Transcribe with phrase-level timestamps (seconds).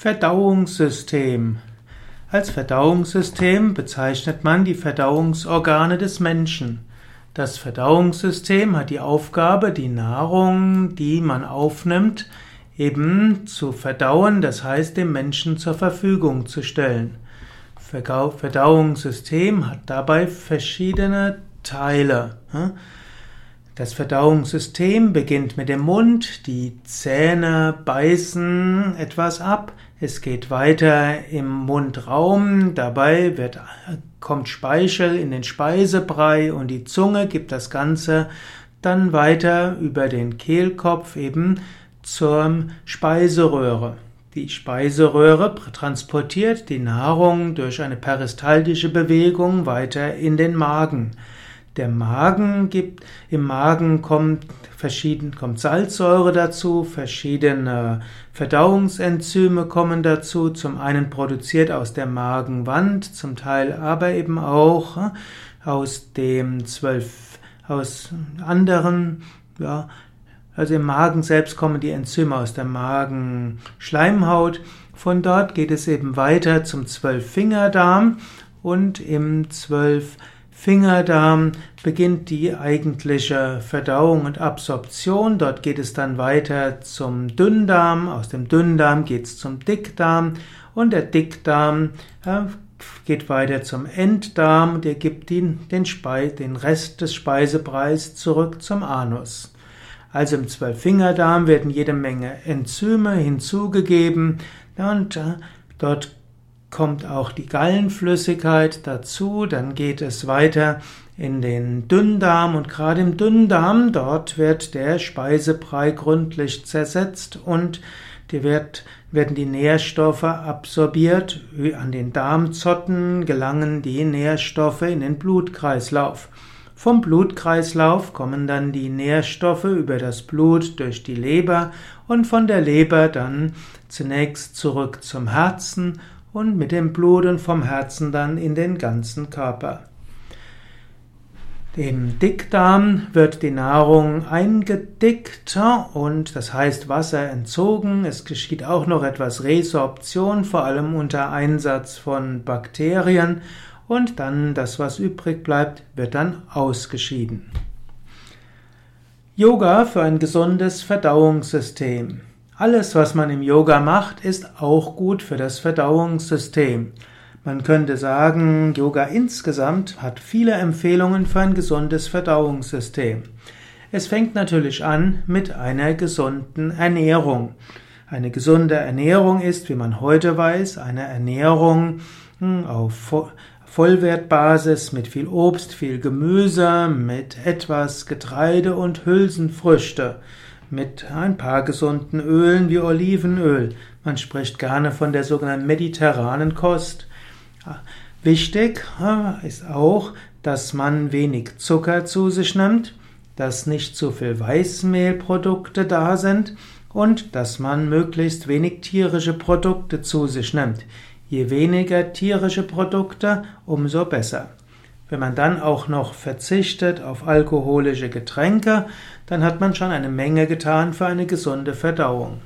[0.00, 1.58] Verdauungssystem.
[2.30, 6.86] Als Verdauungssystem bezeichnet man die Verdauungsorgane des Menschen.
[7.34, 12.30] Das Verdauungssystem hat die Aufgabe, die Nahrung, die man aufnimmt,
[12.76, 17.16] eben zu verdauen, das heißt dem Menschen zur Verfügung zu stellen.
[17.76, 22.36] Verdauungssystem hat dabei verschiedene Teile.
[23.78, 31.48] Das Verdauungssystem beginnt mit dem Mund, die Zähne beißen etwas ab, es geht weiter im
[31.48, 33.60] Mundraum, dabei wird,
[34.18, 38.28] kommt Speichel in den Speisebrei und die Zunge gibt das Ganze
[38.82, 41.60] dann weiter über den Kehlkopf eben
[42.02, 43.96] zur Speiseröhre.
[44.34, 51.12] Die Speiseröhre transportiert die Nahrung durch eine peristaltische Bewegung weiter in den Magen.
[51.78, 54.44] Der Magen gibt, im Magen kommt
[54.76, 58.00] verschieden, kommt Salzsäure dazu, verschiedene
[58.32, 65.10] Verdauungsenzyme kommen dazu, zum einen produziert aus der Magenwand, zum Teil aber eben auch äh,
[65.64, 67.38] aus dem zwölf,
[67.68, 68.10] aus
[68.44, 69.22] anderen,
[69.60, 69.88] ja,
[70.56, 74.60] also im Magen selbst kommen die Enzyme aus der Magenschleimhaut.
[74.92, 78.18] Von dort geht es eben weiter zum Zwölffingerdarm
[78.64, 80.16] und im Zwölf
[80.60, 81.52] Fingerdarm
[81.84, 85.38] beginnt die eigentliche Verdauung und Absorption.
[85.38, 88.08] Dort geht es dann weiter zum Dünndarm.
[88.08, 90.34] Aus dem Dünndarm geht es zum Dickdarm.
[90.74, 91.90] Und der Dickdarm
[92.26, 92.40] äh,
[93.04, 94.80] geht weiter zum Enddarm.
[94.80, 99.54] Der gibt den, den, den Rest des Speisebreis zurück zum Anus.
[100.12, 104.38] Also im Zwölffingerdarm werden jede Menge Enzyme hinzugegeben
[104.76, 105.36] und äh,
[105.78, 106.17] dort
[106.70, 110.80] kommt auch die Gallenflüssigkeit dazu, dann geht es weiter
[111.16, 117.80] in den Dünndarm und gerade im Dünndarm, dort wird der Speisebrei gründlich zersetzt und
[118.30, 121.40] die wird, werden die Nährstoffe absorbiert.
[121.78, 126.28] An den Darmzotten gelangen die Nährstoffe in den Blutkreislauf.
[126.76, 131.72] Vom Blutkreislauf kommen dann die Nährstoffe über das Blut durch die Leber
[132.06, 133.54] und von der Leber dann
[133.88, 136.00] zunächst zurück zum Herzen
[136.38, 139.80] und mit dem Blut und vom Herzen dann in den ganzen Körper.
[141.74, 145.58] Im Dickdarm wird die Nahrung eingedickt
[145.94, 148.04] und das heißt Wasser entzogen.
[148.04, 153.42] Es geschieht auch noch etwas Resorption, vor allem unter Einsatz von Bakterien
[153.88, 157.50] und dann das, was übrig bleibt, wird dann ausgeschieden.
[159.34, 162.20] Yoga für ein gesundes Verdauungssystem.
[162.60, 166.90] Alles, was man im Yoga macht, ist auch gut für das Verdauungssystem.
[167.44, 173.22] Man könnte sagen, Yoga insgesamt hat viele Empfehlungen für ein gesundes Verdauungssystem.
[173.92, 177.54] Es fängt natürlich an mit einer gesunden Ernährung.
[178.08, 182.00] Eine gesunde Ernährung ist, wie man heute weiß, eine Ernährung
[182.40, 183.24] hm, auf
[183.66, 190.16] Vollwertbasis mit viel Obst, viel Gemüse, mit etwas Getreide und Hülsenfrüchte
[190.70, 193.74] mit ein paar gesunden Ölen wie Olivenöl.
[194.04, 197.06] Man spricht gerne von der sogenannten mediterranen Kost.
[198.22, 198.84] Wichtig
[199.42, 200.12] ist auch,
[200.42, 202.94] dass man wenig Zucker zu sich nimmt,
[203.36, 206.54] dass nicht zu viel Weißmehlprodukte da sind
[206.92, 210.84] und dass man möglichst wenig tierische Produkte zu sich nimmt.
[211.28, 214.50] Je weniger tierische Produkte, umso besser.
[215.10, 218.86] Wenn man dann auch noch verzichtet auf alkoholische Getränke,
[219.24, 222.42] dann hat man schon eine Menge getan für eine gesunde Verdauung.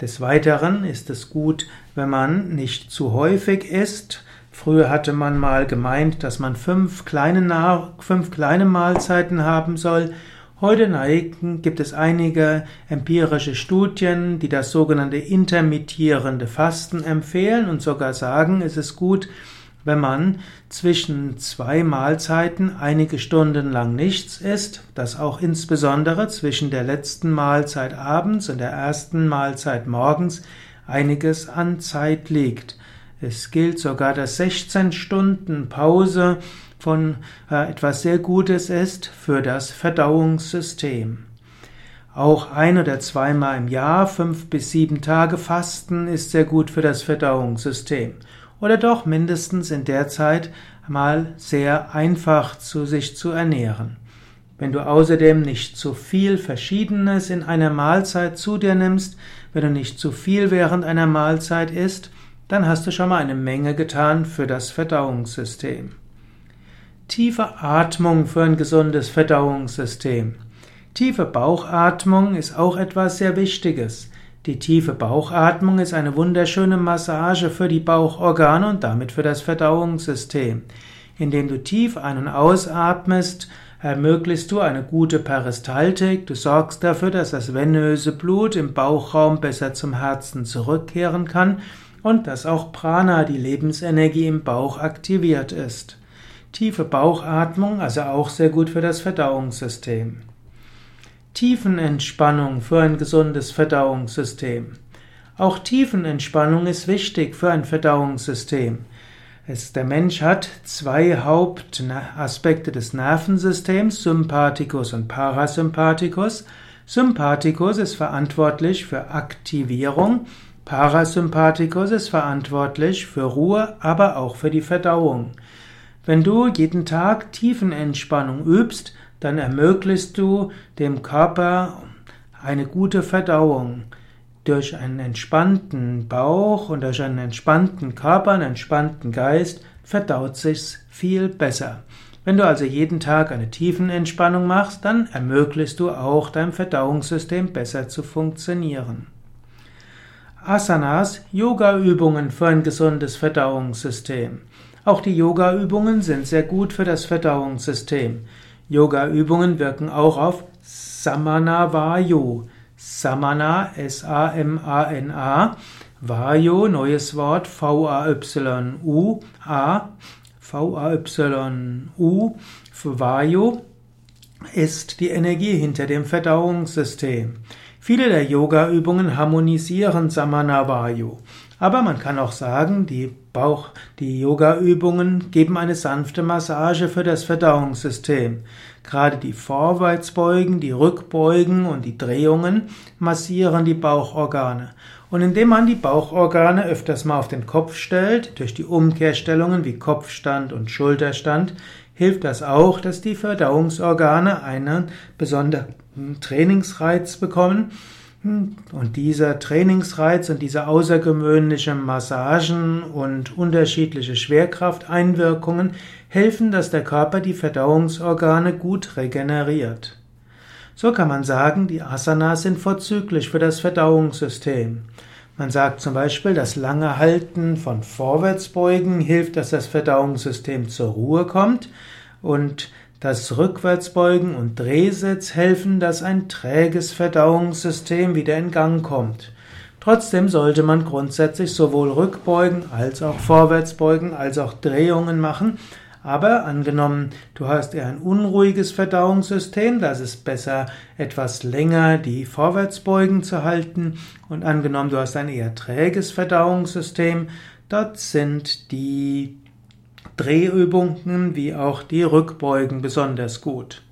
[0.00, 4.24] Des Weiteren ist es gut, wenn man nicht zu häufig isst.
[4.50, 10.12] Früher hatte man mal gemeint, dass man fünf kleine, fünf kleine Mahlzeiten haben soll.
[10.60, 18.12] Heute neigen, gibt es einige empirische Studien, die das sogenannte intermittierende Fasten empfehlen und sogar
[18.12, 19.28] sagen, es ist gut,
[19.84, 20.38] wenn man
[20.68, 27.94] zwischen zwei Mahlzeiten einige Stunden lang nichts isst, das auch insbesondere zwischen der letzten Mahlzeit
[27.94, 30.42] abends und der ersten Mahlzeit morgens
[30.86, 32.78] einiges an Zeit liegt.
[33.20, 36.38] Es gilt sogar, dass 16 Stunden Pause
[36.78, 37.16] von
[37.50, 41.18] äh, etwas sehr Gutes ist für das Verdauungssystem.
[42.14, 46.82] Auch ein oder zweimal im Jahr, fünf bis sieben Tage Fasten ist sehr gut für
[46.82, 48.14] das Verdauungssystem
[48.62, 50.50] oder doch mindestens in der Zeit
[50.86, 53.96] mal sehr einfach zu sich zu ernähren.
[54.56, 59.16] Wenn du außerdem nicht zu viel Verschiedenes in einer Mahlzeit zu dir nimmst,
[59.52, 62.12] wenn du nicht zu viel während einer Mahlzeit isst,
[62.46, 65.96] dann hast du schon mal eine Menge getan für das Verdauungssystem.
[67.08, 70.36] Tiefe Atmung für ein gesundes Verdauungssystem.
[70.94, 74.11] Tiefe Bauchatmung ist auch etwas sehr Wichtiges.
[74.44, 80.62] Die tiefe Bauchatmung ist eine wunderschöne Massage für die Bauchorgane und damit für das Verdauungssystem.
[81.16, 83.48] Indem du tief ein- und ausatmest,
[83.80, 89.74] ermöglichst du eine gute Peristaltik, du sorgst dafür, dass das venöse Blut im Bauchraum besser
[89.74, 91.60] zum Herzen zurückkehren kann
[92.02, 95.98] und dass auch Prana, die Lebensenergie im Bauch, aktiviert ist.
[96.50, 100.22] Tiefe Bauchatmung, also auch sehr gut für das Verdauungssystem.
[101.34, 104.72] Tiefenentspannung für ein gesundes Verdauungssystem.
[105.38, 108.80] Auch Tiefenentspannung ist wichtig für ein Verdauungssystem.
[109.46, 116.44] Es, der Mensch hat zwei Hauptaspekte des Nervensystems, Sympathikus und Parasympathikus.
[116.84, 120.26] Sympathikus ist verantwortlich für Aktivierung,
[120.66, 125.32] Parasympathikus ist verantwortlich für Ruhe, aber auch für die Verdauung.
[126.04, 128.92] Wenn du jeden Tag Tiefenentspannung übst,
[129.24, 131.82] dann ermöglichst du dem Körper
[132.42, 133.84] eine gute Verdauung.
[134.44, 141.28] Durch einen entspannten Bauch und durch einen entspannten Körper, einen entspannten Geist verdaut sich's viel
[141.28, 141.84] besser.
[142.24, 147.88] Wenn du also jeden Tag eine Tiefenentspannung machst, dann ermöglichst du auch deinem Verdauungssystem besser
[147.88, 149.08] zu funktionieren.
[150.44, 154.40] Asanas, Yoga-Übungen für ein gesundes Verdauungssystem.
[154.84, 158.24] Auch die Yoga-Übungen sind sehr gut für das Verdauungssystem.
[158.72, 162.44] Yoga-Übungen wirken auch auf Samana Vayu.
[162.76, 165.56] Samana, S-A-M-A-N-A.
[166.00, 169.20] Vayu, neues Wort, V-A-Y-U.
[169.44, 169.88] A,
[170.40, 172.36] V-A-Y-U.
[172.84, 173.60] Vayu
[174.54, 177.34] ist die Energie hinter dem Verdauungssystem.
[177.84, 181.16] Viele der Yoga-Übungen harmonisieren Samana Vayu.
[181.58, 187.24] Aber man kann auch sagen, die Bauch, die Yoga-Übungen geben eine sanfte Massage für das
[187.24, 188.44] Verdauungssystem.
[188.84, 192.68] Gerade die Vorwärtsbeugen, die Rückbeugen und die Drehungen
[193.00, 194.70] massieren die Bauchorgane.
[195.10, 199.80] Und indem man die Bauchorgane öfters mal auf den Kopf stellt, durch die Umkehrstellungen wie
[199.80, 201.54] Kopfstand und Schulterstand,
[201.94, 205.74] hilft das auch, dass die Verdauungsorgane einen besonderen
[206.20, 207.72] Trainingsreiz bekommen
[208.24, 215.72] und dieser Trainingsreiz und diese außergewöhnliche Massagen und unterschiedliche Schwerkrafteinwirkungen
[216.08, 219.98] helfen, dass der Körper die Verdauungsorgane gut regeneriert.
[220.74, 224.82] So kann man sagen, die Asanas sind vorzüglich für das Verdauungssystem.
[225.36, 231.26] Man sagt zum Beispiel, das lange Halten von Vorwärtsbeugen hilft, dass das Verdauungssystem zur Ruhe
[231.26, 231.68] kommt
[232.20, 232.70] und
[233.02, 239.32] das Rückwärtsbeugen und Drehsitz helfen, dass ein träges Verdauungssystem wieder in Gang kommt.
[239.80, 245.58] Trotzdem sollte man grundsätzlich sowohl Rückbeugen als auch Vorwärtsbeugen als auch Drehungen machen.
[246.04, 250.66] Aber angenommen, du hast eher ein unruhiges Verdauungssystem, das ist besser,
[250.96, 253.98] etwas länger die Vorwärtsbeugen zu halten.
[254.28, 257.30] Und angenommen, du hast ein eher träges Verdauungssystem,
[257.68, 259.41] dort sind die
[260.16, 263.82] Drehübungen wie auch die Rückbeugen besonders gut.